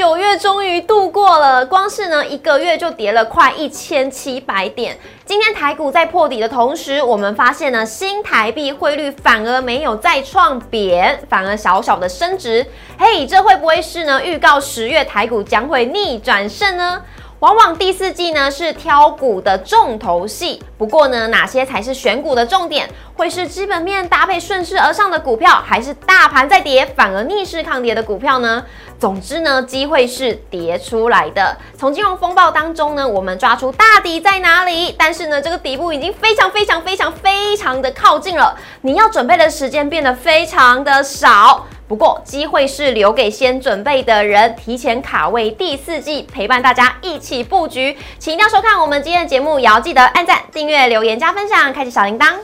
[0.00, 4.98] 九月终于度过了，光是呢一个月就跌了快一千七百点。
[5.26, 12.66] 今天台股在破底的同时，我们发现呢新台币汇率反而没有再创贬，反而小小的升值。
[12.98, 17.02] 嘿，这会不会是呢预告十月台股将会逆转胜呢？
[17.40, 22.86] 往往第四季呢是挑股的重头戏，不过呢，哪些才是选股的重点？
[23.16, 28.62] 会是基本面搭配顺势而上的股票，还是大盘在跌反而逆势抗跌的股票呢？
[28.98, 31.56] 总之呢，机会是跌出来的。
[31.78, 34.94] 从金融风暴当中呢，我们抓出大底在哪里？
[34.98, 41.66] 但是呢，这个底部已经非常非常非常非常的靠近了，你要准备的时间变得非常的少。
[41.90, 47.98] 不过，机会是留给先准备的人，提前卡位第四季，陪伴大家一起布局。
[48.16, 52.34] 请一定要收看我们今天的节目，也要记得按赞、订阅、留言、加分享，开启小铃铛。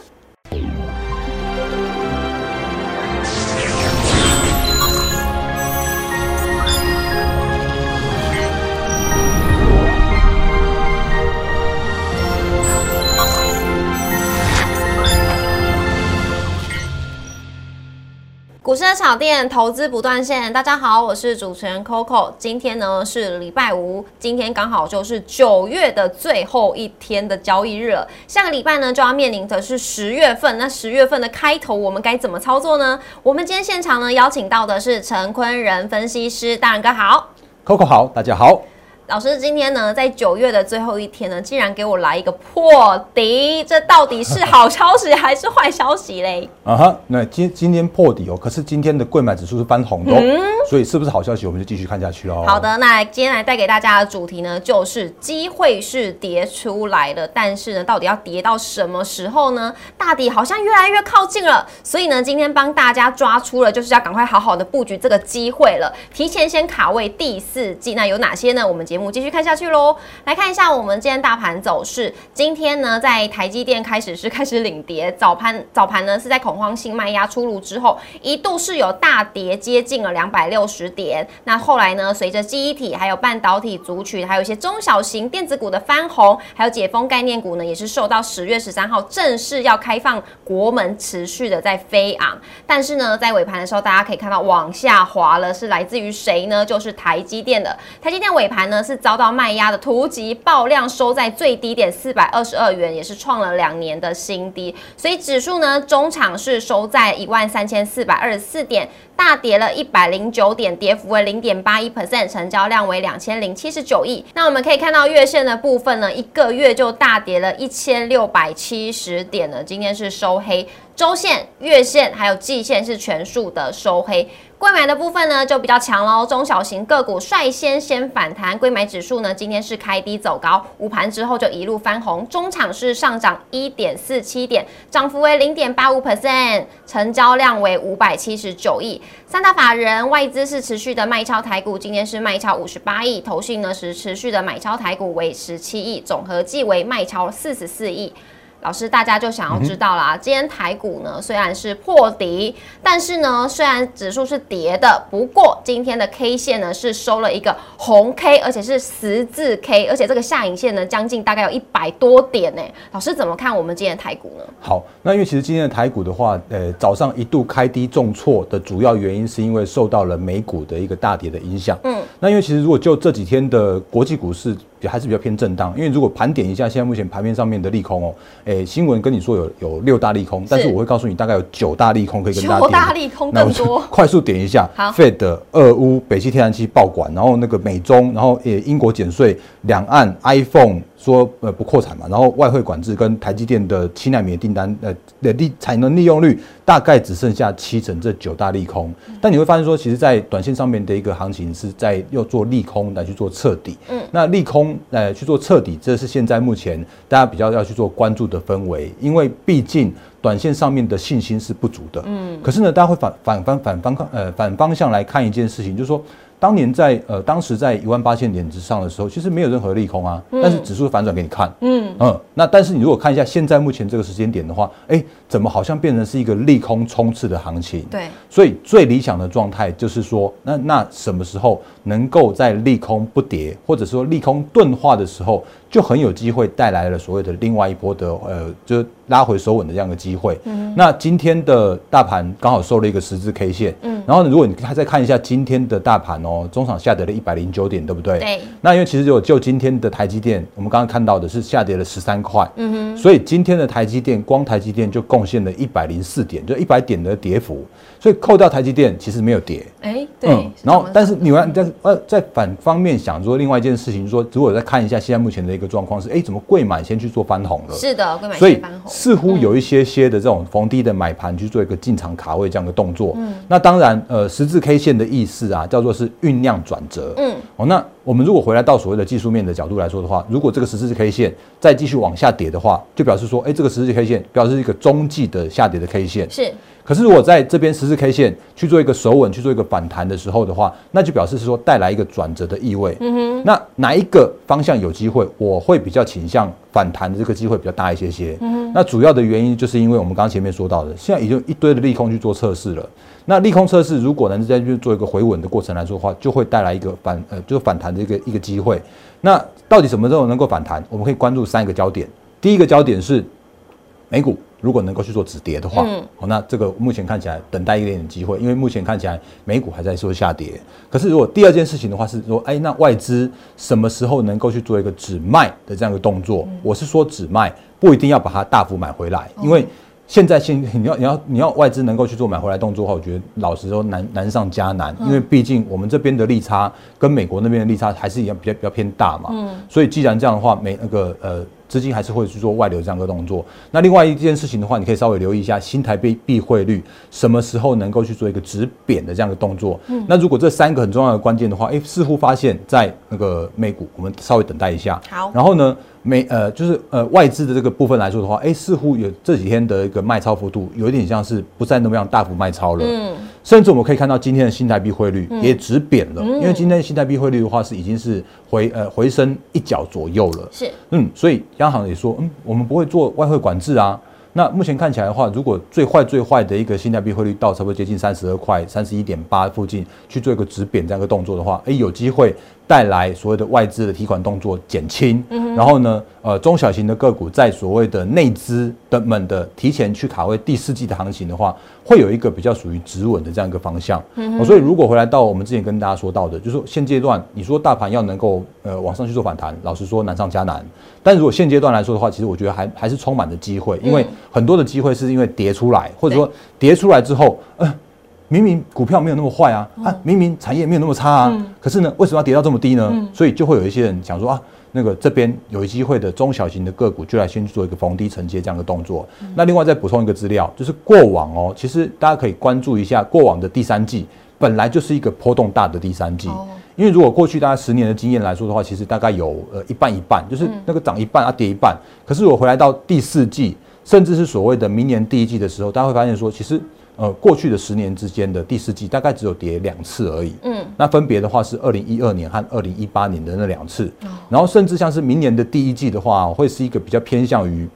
[18.66, 20.52] 股市的炒店，投资不断线。
[20.52, 22.32] 大家好，我是主持人 Coco。
[22.36, 28.04] 今天呢是礼拜五，今天刚好就是九月的最后一天的交易日了。
[28.26, 32.98] 下个礼拜呢就要面临的是十月份，那十月份的开头我们该怎么操作呢？
[33.22, 37.28] 我们今天现场呢邀请到的是陈坤仁分析师，大人哥好
[37.64, 38.60] ，Coco 好，大家好。
[39.08, 46.48] 老师今天呢，在九月的最后一天呢，竟然给我来一个破底，这到底是好消息还是坏消息嘞？
[46.64, 51.46] 啊哈，那今今天破底哦，可是今天的贵买指数是翻红的嗯，所以是不是好消息？
[51.46, 52.44] 我们就继续看下去哦。
[52.48, 59.72] 好的，那今天来带给大家的主题呢，就是机会是跌出来了，但是呢，到底要跌到什么时候呢？
[59.96, 67.94] 大底好像越来越靠近了，所以呢，今天帮大家抓出了就是要赶快好好的布局这个机会了，提前先卡位第四季。
[67.94, 68.66] 那有哪些呢？
[68.66, 69.94] 我们节节目继续看下去喽。
[70.24, 76.56] 来看一下我们今天大盘走势，今天呢，在台积电开始是开始领跌，早盘早盘呢是在恐。
[76.56, 81.28] 恐慌性卖压出炉之后，一度是有大跌接近了两百六十点。
[81.44, 92.40] 那后来呢，随着记忆体、还有半导体族群，还有一些中小型电子股的翻红，还有解封概念股呢，也是受到十月十三号正式要开放国门，持续的在飞昂。
[92.66, 96.64] 但是呢，在尾盘的时候，大家可以看到往下滑了，是来自于谁呢？
[96.64, 97.78] 就是台积电的。
[98.00, 104.72] 台积电尾盘呢是遭到卖压的突击，爆量收在最低点四百二十二元，也是创了两年的新低。
[104.96, 106.36] 所以指数呢，中场。
[106.36, 114.24] 是收在一万三千四百二十四点，大跌了一百零九点，跌幅为零点八一 percent，成交量为两千零七十九亿。
[114.34, 120.68] 那我们可以看到月线的部分呢，一个月就大跌了一千六百七十点了，今天是收黑。
[120.94, 124.26] 周线、月线还有季线是全数的收黑。
[124.58, 148.12] 贵买的部分呢就比较强喽，中小型个股率先先反弹，贵买指数呢今天是开低走高，午盘之后就一路翻红，中场是上涨一点四七点，涨幅为零点八五 percent，成交量为五百七十九亿，三大法人外资是持续的卖超台股，今天是卖超五十八亿，投信呢是持续的买超台股为十七亿，总合计为卖超四十四亿。
[148.66, 150.16] 老师，大家就想要知道啦。
[150.16, 162.62] 今天台股呢虽然是破底，但是呢虽然指数是跌的，不过今天的 K 线呢是收了一个红 K，而且是十字 K，而且这个下影线呢将近大概有一百多点呢。
[162.90, 164.42] 老师怎么看我们今天的台股呢？
[164.60, 171.78] 好，那因为其实今天的台股的话，呃，早上一度开低重挫的主要原因是因为受到了美股的一个大跌的影响。
[171.84, 174.56] 嗯，那因为其实如果就这几天的国际股市。
[174.80, 178.14] 也还是比较偏震荡，因为如果盘点一下现在目前盘面上面的利空哦，
[178.44, 182.62] 诶，新闻跟你说有有六大利空，但是我会告诉你大概有九大利空可以跟大家点。
[182.62, 184.68] 九大利空更多， 快速点一下。
[184.74, 190.80] 好，Fed、俄乌、北汽天然气爆管，然后那个美中，然后也英国减税，两岸 iPhone。
[190.96, 198.92] 说呃不扩产嘛，然后外汇管制跟台积电的七纳米的订单呃的利产能利用率大概只剩下七成，这九大利空。
[199.20, 203.76] 但你会发现说，其实，在短线上面的一个行情是在要做利空来去做彻底。
[203.88, 212.02] 嗯，那利空呃去做彻底，这是现在目前大家比较要去做关注的氛围，因为毕竟短线上面的信心是不足的。
[212.06, 216.02] 嗯，可是呢，大家会反反方反方看呃反方向来看一件事情，就是说。
[216.38, 221.94] 当年在呃，当时在一万八千点之上的时候，其实没有任何利空啊，但是指数反转给你看，嗯。
[221.98, 227.84] 嗯，那但是你如果看一下现在目前这个时间点的话，哎，怎么好像变成是一个利空冲刺的行情？
[227.90, 240.38] 对，所以最理想的状态就是说，那那什么时候能够在利空不跌，或者说利空钝化的时候，就很有机会带来了所谓的另外一波的呃，就拉回手稳的这样的机会。
[240.44, 248.18] 嗯那今天的大盘刚好收了一个十字 K 线，嗯，然后，如果你再看一下今天的大盘哦，中场下跌了一百零九点，对不对？
[248.18, 248.40] 对。
[248.60, 257.66] 那因为其实就就今天的台积电，我们刚刚看到的是下跌了十三块，嗯哼，所以今天的台积电光台积电就贡献了一百零四点，就一百点的跌幅，
[258.06, 259.66] 所以扣掉台积电其实没有跌。
[259.80, 260.30] 哎，对。
[260.62, 267.74] 然后，但是你们但是呃，在反方面想说另外一件事情，说如果再看一下现在目前的一个状况是，哎，怎么贵买先去做翻红了？
[267.74, 273.14] 是的，贵买所以似乎有一些些的这种逢低的买盘去做一个进场卡位这样的动作。
[273.16, 277.12] 嗯，那当然，呃，十字 K 线的意思啊，叫做是酝酿转折。
[277.16, 286.30] 嗯，哦，那我们如果回来到所谓的技术面的角度来说的话，如果这个十字 K 线再继续往下跌的话，就表示说，哎，这个十字 K 线表示一个中继的下跌的 K 线。
[286.30, 286.52] 是。
[286.86, 292.96] 可是如果在这边十四 K 线去做一个守稳，去做一个反弹的时候的话，那就表示是说带来一个转折的意味。
[293.00, 293.42] 嗯哼。
[293.44, 295.28] 那哪一个方向有机会？
[295.36, 298.38] 我会比较倾向反弹的这个机会比较大一些些。
[298.40, 298.72] 嗯哼。
[298.72, 302.88] 那主要的原因就是因为我们刚刚前面说到的，现在已经一堆的利空去做测试了。
[303.24, 308.80] 那利空测试如果能在去做一个回稳的过程来说的话，就会带来一个反呃就是反弹的一个一个机会。
[309.22, 310.80] 那到底什么时候能够反弹？
[310.88, 312.08] 我们可以关注三个焦点。
[312.40, 313.24] 第一个焦点是
[314.08, 314.38] 美股。
[314.60, 315.84] 如果能够去做止跌的话，
[316.16, 320.60] 好，那这个目前看起来等待一点点机会，因为目前看起来美股还在说下跌。
[320.90, 326.48] 可是如果第二件事情的话是说，哎，那外资什么时候能够去做一个止卖的这样一个动作？
[326.62, 329.66] 我是说止卖，不一定要把它大幅买回来，因为
[330.06, 339.28] 现在现你要你要你要外资能够去做买回来动作的话，我觉得老实说难难上加难，因为毕竟我们这边的利差跟美国那边的利差还是一样比较比较偏大嘛。
[339.32, 341.44] 嗯，所以既然这样的话，美那个呃。
[341.68, 343.44] 资金还是会去做外流这样的动作。
[343.70, 349.78] 那另外一件事情的话，你可以稍微留意一下新台币币汇率什么时候能够去做一个止贬的这样的动作。
[349.88, 355.00] 嗯，那如果这三个很重要的关键的话，哎，似乎发现在那个美股，我们稍微等待一下。
[355.10, 362.84] 好，然后呢，美呃就是呃外资的这个部分来说的话，哎，似乎有这几天的一个卖超幅度有一点像是不再那么样大幅卖超了。
[362.86, 363.14] 嗯。
[363.42, 370.48] 甚至我们可以看到今天的新台币汇率也止贬了，因为今天新台币汇率的话是已经是回呃回升一角左右了。
[370.50, 374.00] 是，嗯，所以央行也说，嗯，我们不会做外汇管制啊。
[374.32, 382.34] 那目前看起来的话，如果最坏最坏的一个新台币汇率到差不多接近三十二块、三十一点八附近去做一个止贬这样一个动作的话，哎，有机会
[382.66, 385.22] 带来所谓的外资的提款动作减轻，
[385.56, 394.02] 然后呢，呃，中小型的个股在所谓的内资的们的提前去卡位第四季的行情的话，会有一个比较属于止稳的这样一个方向。
[394.16, 400.64] 嗯，所以如果回来到我们之前跟大家说到的，就是说现阶段你说大盘要能够呃往上去做反弹，老实说难上加难。
[401.04, 407.74] 但如果现阶段来说的话，其实我觉得还还是充满着机会，因为很多的机会是因为跌出来，或者说跌出来之后，呃，
[408.28, 413.08] 明明股票没有那么坏啊，啊，明明产业没有那么差啊，可是呢，为什么要跌到这么低呢？
[413.12, 414.40] 所以就会有一些人想说啊，
[414.72, 419.06] 那个这边有机会的中小型的个股，就来先去做一个逢低承接这样的动作。
[419.34, 424.06] 那另外再补充一个资料，就是过往哦，其实大家可以关注一下过往的第三季，
[424.38, 426.28] 本来就是一个波动大的第三季。
[426.74, 431.74] 因为如果过去大概十年的经验来说的话，其实大概有呃一半一半，就是那个涨一半啊跌一半。
[432.04, 436.60] 可是我回来到第四季，甚至是所谓的明年第一季的时候，大家会发现说，其实
[436.96, 440.34] 呃过去的十年之间的第四季大概只有跌两次而已。
[440.42, 443.92] 嗯，那分别的话是二零一二年和二零一八年的那两次。
[444.28, 447.68] 然后甚至像是明年的第一季的话，会是一个比较偏向于。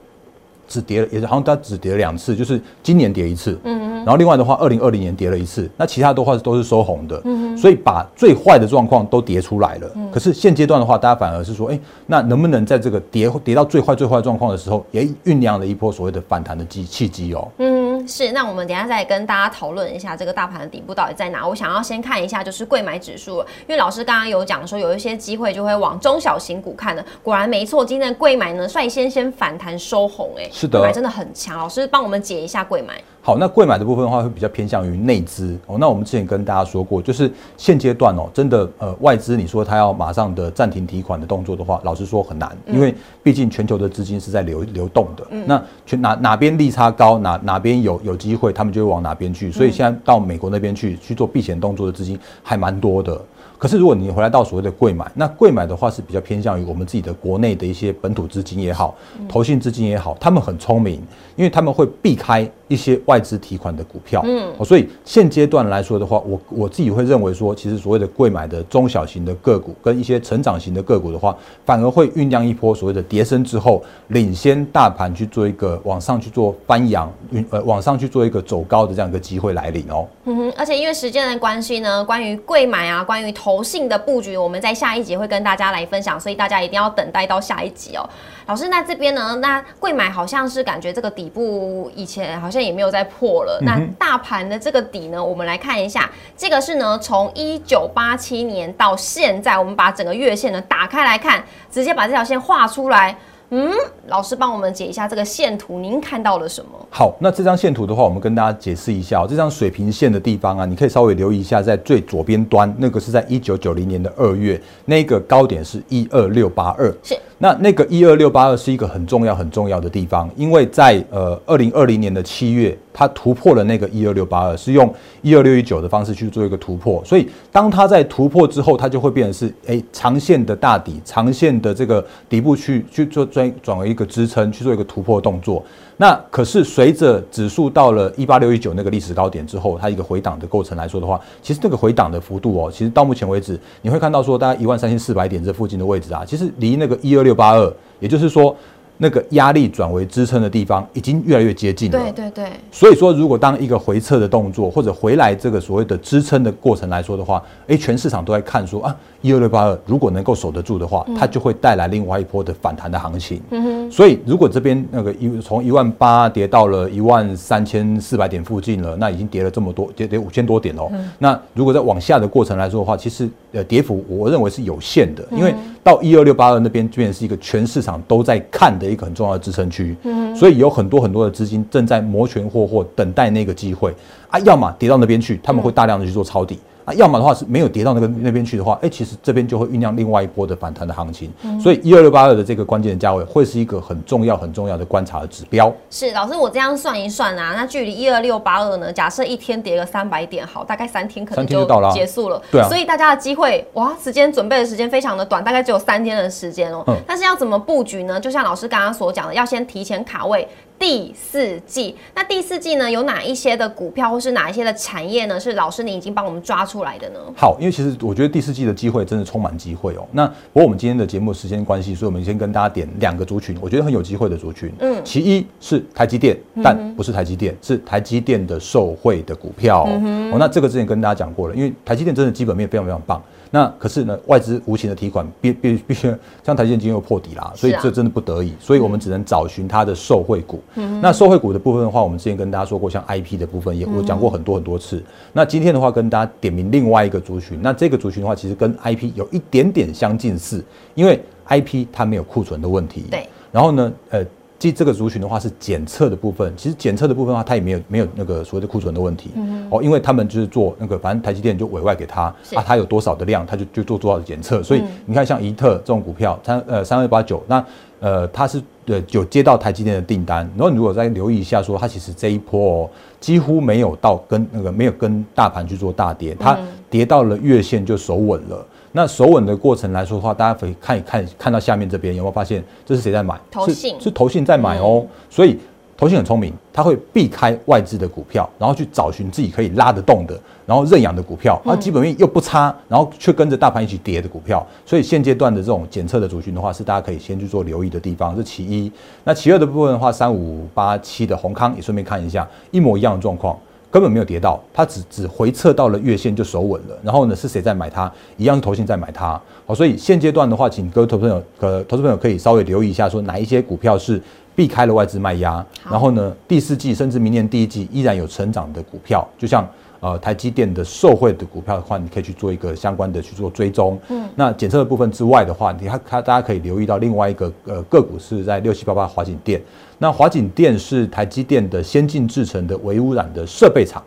[0.67, 9.91] 只跌了，也是好像它只跌了两次，就是今年跌一次，嗯，然后另外的话，二零二零年跌了一次，那其他的话都是收红的，嗯，所以把最坏的状况都跌出来了。
[10.13, 17.49] 可是现阶段的话，大家反而是说，哎，那能不能在这个跌跌到最坏最坏状况的时候，也酝酿了一波所谓的反弹的机契机哦？
[17.57, 18.31] 嗯，是。
[18.31, 21.47] 那我们等下再跟大家讨论一下这个大盘的底部到底在哪。
[21.47, 30.49] 我想要先看一下就是贵买指数，因为老师刚刚有讲说有一些机会就会往中小型股看的，果然没错，今天的贵买呢率先先反弹收红，哎。
[30.51, 31.57] 是的，真的很强。
[31.57, 33.01] 老师帮我们解一下贵买。
[33.23, 35.77] 好，那贵买的部分的话，会比较偏向于内资哦。
[35.79, 45.27] 那我们之前跟大家说过，就是现阶段哦，真的呃，外资你说他要马上的暂停提款的动作的话，老实说很难，因为毕竟全球的资金是在流流动的。
[45.45, 49.51] 那全哪哪边利差高，哪哪边有有机会，他们就会往哪边去。
[49.51, 53.21] 所以现在到美国那边去去做避险动作的资金还蛮多的。
[53.59, 58.95] 可是如果你回来到所谓的贵买，那贵买的话是比较偏向于我们自己的国内的一些本土资金也好，
[59.29, 60.95] 投信资金也好，他们很聪明，
[61.35, 71.35] 因为他们会避开一些外资提款的股票，嗯，所以现阶段来说的话，我我自己会认为说，其实所谓的贵买的中小型的个股跟一些成长型的个股的话，
[71.65, 77.11] 反而会酝酿一波所谓的跌升之后，领先大盘去做一个往上去做翻扬，
[77.49, 80.07] 呃往上去做一个走高的这样一个机会来临哦。
[80.23, 88.09] 嗯哼，而且因为时间的关系呢，关于贵买啊，关于投信的布局，我们在下一集会跟大家来分享，所以大家一定要等待到下一集哦。
[88.47, 89.35] 老师，那这边呢？
[89.41, 93.59] 那贵买好像是感觉这个底部以前好像也没有再破了。
[93.63, 95.23] 那大盘的这个底呢？
[95.23, 103.17] 我们来看一下，这个是呢，从一九八七年到现在，我们把整个月线呢打开来看，直接把这条线画出来。
[103.53, 103.69] 嗯，
[104.07, 106.69] 老师帮我们解一下这个线图，您看到了什么？
[106.89, 116.89] 好，那这张线图的话，我们跟大家解释一下，这张水平线的地方啊，你可以稍微留意一下，在最左边端那个是在一九九零年的二月，那个高点是一二六八二。
[117.03, 117.19] 是。
[117.37, 135.63] 那那个一二六八二是一个很重要很重要的地方，因为在呃二零二零年的七月，它突破了那个一二六八二，是用一二六一九的方式去做一个突破，所以当它在突破之后，它就会变成是哎长线的大底，长线的这个底部去去做转转为一个支撑，去做一个突破动作。
[135.97, 148.55] 那可是随着指数到了一八六一九那个历史高点之后，它一个回档的构成来说的话，其实这个回档的幅度哦，其实到目前为止，你会看到说大概一万三千四百点这附近的位置啊，其实离那个一二六八二，也就是说。
[149.01, 151.99] 那个压力转为支撑的地方已经越来越接近了。
[151.99, 152.51] 对对对。
[152.71, 163.41] 所以说，如果当一个回撤的动作或者回来这个所谓的支撑的过程来说的话，哎，全市场都在看说啊，一二六八二如果能够守得住的话，它就会带来另外一波的反弹的行情。
[163.49, 163.91] 嗯哼。
[163.91, 170.91] 所以如果这边那个一从一万八跌到了一万三千四百点附近了，那已经跌了这么多，跌跌五千多点哦。
[171.17, 178.91] 那如果在往下的过程来说的话，其实呃跌幅我认为是有限的，因为到一二六八二那边，居然是一个全市场都在看的。
[178.91, 183.95] 一个很重要的支撑区，嗯，所以有很多很多的资金正在摩拳霍霍，等待那个机会
[184.29, 186.59] 啊，要么跌到那边去，他们会大量的去做抄底。
[186.85, 191.31] 啊，要么的话是没有跌到那个那边去的话，哎，其实这边就会酝酿另外一波的反弹的行情。
[191.61, 195.71] 所以一二六八二的这个关键的价位会是一个很重要很重要的观察的指标。
[195.89, 198.91] 是老师，我这样算一算啊，那距离一二六八二呢？
[198.91, 202.41] 假设一天跌个三百点，好，大概三天可能就到了结束了。
[202.51, 202.67] 对啊。
[202.67, 206.83] 所以大家的机会哇，时间准备的时间非常的短，大概只有三天的时间哦。
[206.87, 206.95] 嗯。
[207.07, 208.19] 但是要怎么布局呢？
[208.19, 210.47] 就像老师刚刚所讲的，要先提前卡位。
[210.81, 215.39] 第四季，那第四季呢，有哪一些的股票或是哪一些的产业呢？
[215.39, 217.19] 是老师你已经帮我们抓出来的呢？
[217.37, 220.07] 好，因为其实我觉得第四季的机会真的充满机会哦。
[220.11, 224.73] 那不过我们今天的节目时间关系，所以我们先跟大家点两个族群，我觉得很有机会的族群。
[224.79, 229.83] 嗯，其一是台积电，但不是台积电，是台积电的受惠的股票。
[229.83, 233.21] 哦，那这个之前跟大家讲过了，因为台积电真的基本面非常非常棒。
[233.53, 236.07] 那可是呢，外资无情的提款必必必须
[236.41, 240.63] 像台积电今天又破底啦，所以这真的不得已，所以我们只能找寻它的受惠股。
[241.01, 245.03] 那受惠股的部分的话，我们之前跟大家说过，像 IP 的部分也我讲过很多很多次。
[245.33, 250.63] 那今天的话，跟大家点名另外一个族群，那这个族群的话，其实跟 IP 有一点点相近似，
[250.95, 253.05] 因为 IP 它没有库存的问题。
[253.11, 253.27] 对。
[253.51, 254.25] 然后呢，呃。
[254.61, 259.31] 即这个族群的话是检测的部分，其实检测的部分的话，它也没有没有那个所谓的库存的问题
[259.71, 267.65] 哦，因为他们就是做那个，反正台积电就委外给他啊，他有多少的量，他就就做多少的检测，所以你看像怡特这种股票，三呃三二八九，那
[268.01, 268.61] 呃它是
[268.91, 276.57] 呃有接到台积电的订单，然后你如果再留意一下，说它其实这一波哦几乎没有到跟那个没有跟大盘去做大跌，它
[276.89, 278.65] 跌到了月线就守稳了。
[278.93, 283.39] 那守稳的过程来说的话，大家可以看一看，看到下面这边有没有发现，这是谁在买？
[283.49, 285.05] 投信是投信在买哦。
[285.29, 285.57] 所以
[286.01, 290.33] 投信很聪明，他会避开外资的股票，然后去找寻自己可以拉得动的，
[290.65, 294.65] 然后认养的股票，它基本面又不差，然后却跟着大盘一起跌的股票。
[294.83, 298.91] 所以现阶段的这种检测的族群的话，是大家可以先去做留意的地方，是其一。
[299.23, 303.55] 那其二的部分的话，三五八七的宏康也顺便看一下，一模一样的状况。
[303.91, 306.97] 根本没有跌到，它只只回撤到了月线就守稳了。
[307.03, 308.11] 然后呢，是谁在买它？
[308.37, 309.39] 一样是投信在买它。
[309.67, 314.19] 好，所以现阶段的话，请各位投资朋友、呃，投资朋友可以稍微留意一下，说哪一些股票是
[314.61, 315.65] 避开了外资卖压。
[315.89, 319.67] 然后呢，第四季甚至明年第一季依然有成长的股票，就像
[319.99, 323.99] 呃台积电的受惠的股票的话，你可以去做一个相关的去做追踪。
[324.09, 329.59] 嗯，那检测的部分之外的话，你看它大家可以留意到另外一个呃个股是在六七八八华景电。
[329.97, 334.03] 那华景电是台积电的先进制程的微污染的设备厂。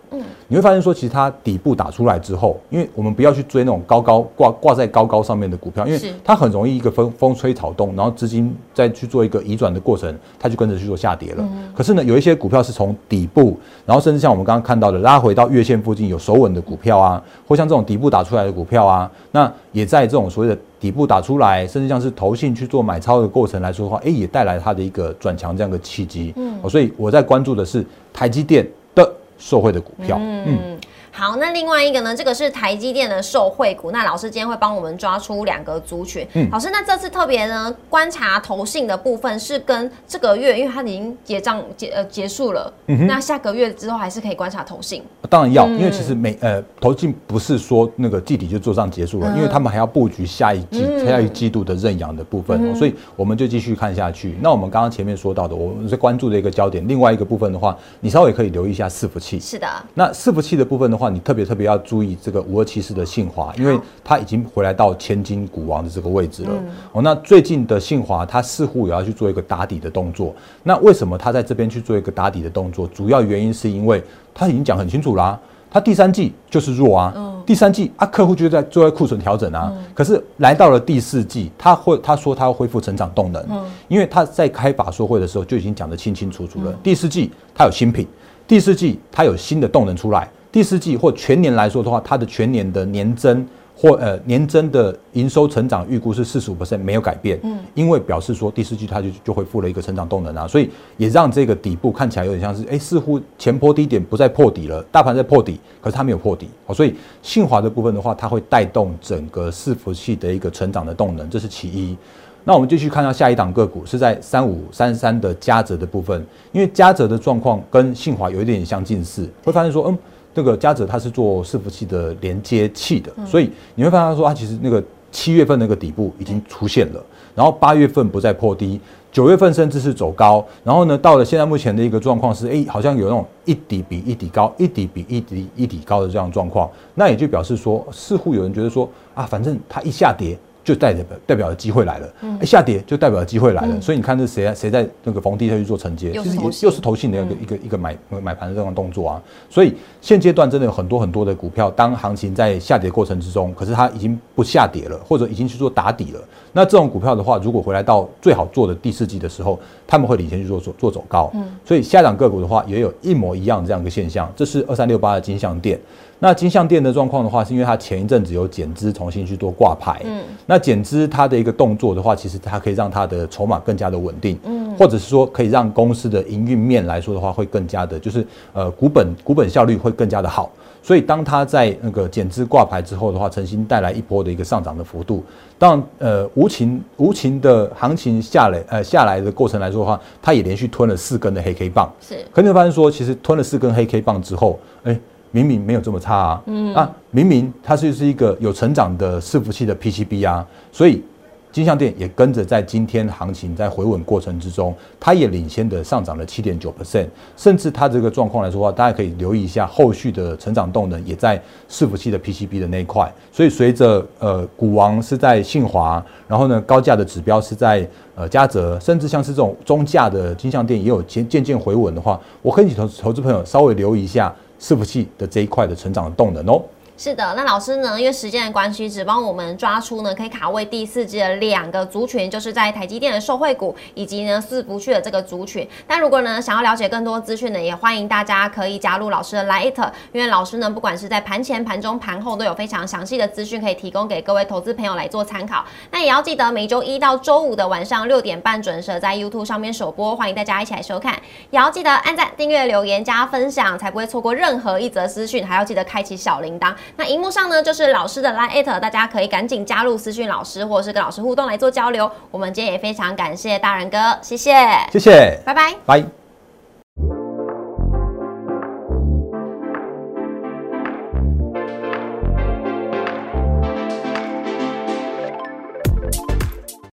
[0.54, 11.44] 嗯，你你会发现说，其实它底部打出来之后，因为我们不要去追那种高高挂挂在高高上面的股票，因为它很容易一个风风吹草动，然后资金再去做一个移转的过程，它就跟着去做下跌了。
[11.74, 26.32] 可是呢，有一些股票是从底部，然后甚至像我们刚刚看到的拉回到月线附近有守稳的股票啊，或像这种底部打出来的股票啊，那也在这种所谓的底部打出来，甚至像是投信去做买超的过程来说的话，哎，也带来它的一个转强这样的契机。
[26.36, 28.70] 嗯，所以我在关注的是台积电的
[29.38, 30.16] 受惠的股票。
[30.20, 30.78] 嗯嗯，
[31.16, 33.92] 好，那另外一个呢，这个是台积电的受惠股。
[33.92, 36.26] 那老师今天会帮我们抓出两个族群。
[36.34, 45.04] 嗯老师，那这次特别呢观察投信的部分是跟这个月，因为它已经结账结呃结束了，嗯那下个月之后还是可以观察投信。
[45.30, 54.36] 当然要，嗯因为其实每呃投信不是说那个季底就做账结束了，嗯因为他们还要布局下一季、嗯下一季度的认养的部分、所以我们就继续看下去。
[54.40, 59.38] 那我们刚刚前面说到的，我们是关注的一个焦点，另外一个部分的话，你稍微可以留意一下伺服器。
[59.38, 66.50] 是的，那伺服器的部分的话，你特别特别要注意这个五二七四的信华，因为它已经回来到千金股王的这个位置了。
[66.52, 70.34] 嗯哦，那最近的信华，它似乎也要去做一个打底的动作。
[70.62, 72.86] 那为什么它在这边去做一个打底的动作？
[72.88, 75.38] 主要原因是因为它已经讲很清楚啦、
[75.70, 79.70] 它第三季就是弱啊，嗯第三季啊，客户就在做在库存调整啊。
[79.92, 86.72] 可是来到了第四季，他会他说他要恢复成长动能，嗯因为他在开法说会的时候就已经讲得清清楚楚了。
[86.82, 88.06] 第四季它有新品，
[88.46, 93.44] 第四季它有新的动能出来，第四季或全年来说的话，它的全年的年增。
[93.76, 111.96] 或呃年增的营收成长预估是四十五没有改变，嗯，因为表示说第四季它就就恢复了一个成长动能啊，所以也让这个底部看起来有点像是，哎，似乎前坡低点不再破底了，大盘在破底，可是它没有破底，好，所以信华的部分的话，它会带动整个伺服器的一个成长的动能，这是其一。
[112.44, 119.98] 那我们继续看到下一档个股是在三五三三的嘉泽的部分，因为嘉泽的状况跟信华有一点相近似，会发现说，嗯，
[120.34, 127.00] 这个嘉泽它是做伺服器的连接器的，所以你会发现说，它其实那个七月份那个底部已经出现了，
[127.34, 128.80] 然后八月份不再破低，
[129.12, 140.36] 九月份甚至是走高，然后呢，到了现在目前的一个状况是，哎，好像有那种一底比一底高，一底比一底一底高的这样状况，那也就表示说，似乎有人觉得说，啊，反正它一下跌。
[140.64, 142.08] 就代表代表了机会来了，
[142.40, 146.66] 一下跌就代表了机会来了，所以你看这谁谁在那个逢低下去做承接，其实也又是投信。
[146.66, 156.20] 又是投信的一个一个一个买买盘的这种动作啊，所以现阶段真的有很多很多的股票，当行情在下跌过程之中，可是它已经不下跌了，或者已经去做打底了，
[156.52, 161.30] 那这种股票的话，如果回来到最好做的第四季的时候，他们会领先去做做做走高，
[161.62, 165.78] 所以下涨个股的话也有一模一样这样一个现象，这是二三六八的金象店。
[166.18, 170.00] 那金项店的状况的话，是因为它前一阵子有减资，重新去做挂牌。
[170.04, 174.38] 嗯，那减资它的一个动作的话，其实它可以让它的筹码更加的稳定。
[174.44, 180.50] 嗯，或者是说可以让公司的营运面来说的话，会更加的，就是呃股本股本效率会更加的好。
[180.82, 185.24] 所以当它在那个减资挂牌之后的话，曾经带来一波的一个上涨的幅度。
[185.58, 191.90] 当然，呃，无情无情的行情下来，呃下来的过程来说的话，它也连续吞了四根的黑 K 棒。
[192.00, 194.98] 是可你会发现说，其实吞了四根黑 K 棒之后，哎、
[195.34, 196.72] 明明没有这么差啊，嗯。
[196.74, 201.02] 啊，明明它就是一个有成长的伺服器的 PCB 啊，所以
[201.50, 226.62] 金项店也跟着在今天行情在回稳过程之中，它也领先的上涨了七点九 percent，甚至它这个状况来说的话，大家可以留意一下后续的成长动能也在伺服器的 PCB 的那一块，所以随着呃股王是在信华，然后呢高价的指标是在呃嘉泽，甚至像是这种中价的金项店也有渐渐渐回稳的话，我可以请投投资朋友稍微留意一下伺服器的这一块的成长动能哦。
[226.96, 228.00] 是的，那老师呢？
[228.00, 235.68] 因为时间的关系，只帮我们抓出呢可以卡位第四季的两个族群，就是在台积电的受惠股，以及呢四不去的这个族群。
[235.88, 245.64] 但如果呢想要了解更多资讯呢，也欢迎大家可以加入老师的 Lite，因为老师呢不管是在盘前、盘中、盘后都有非常详细的资讯可以提供给各位投资朋友来做参考。
[245.90, 251.12] 那也要记得每周一到周五的晚上六点半准时在 YouTube 上面首播，欢迎大家一起来收看。
[251.50, 255.44] 也要记得按赞、订阅、留言、加分享，才不会错过任何一则资讯。
[255.44, 256.72] 还要记得开启小铃铛。
[256.96, 262.10] 那荧幕上呢就是老师的 Line，大家可以赶紧加入私讯老师，或者是跟老师互动来做交流。
[262.30, 264.52] 我们今天也非常感谢大人哥，谢谢，
[264.92, 265.74] 谢谢，拜拜。
[265.86, 266.23] 拜。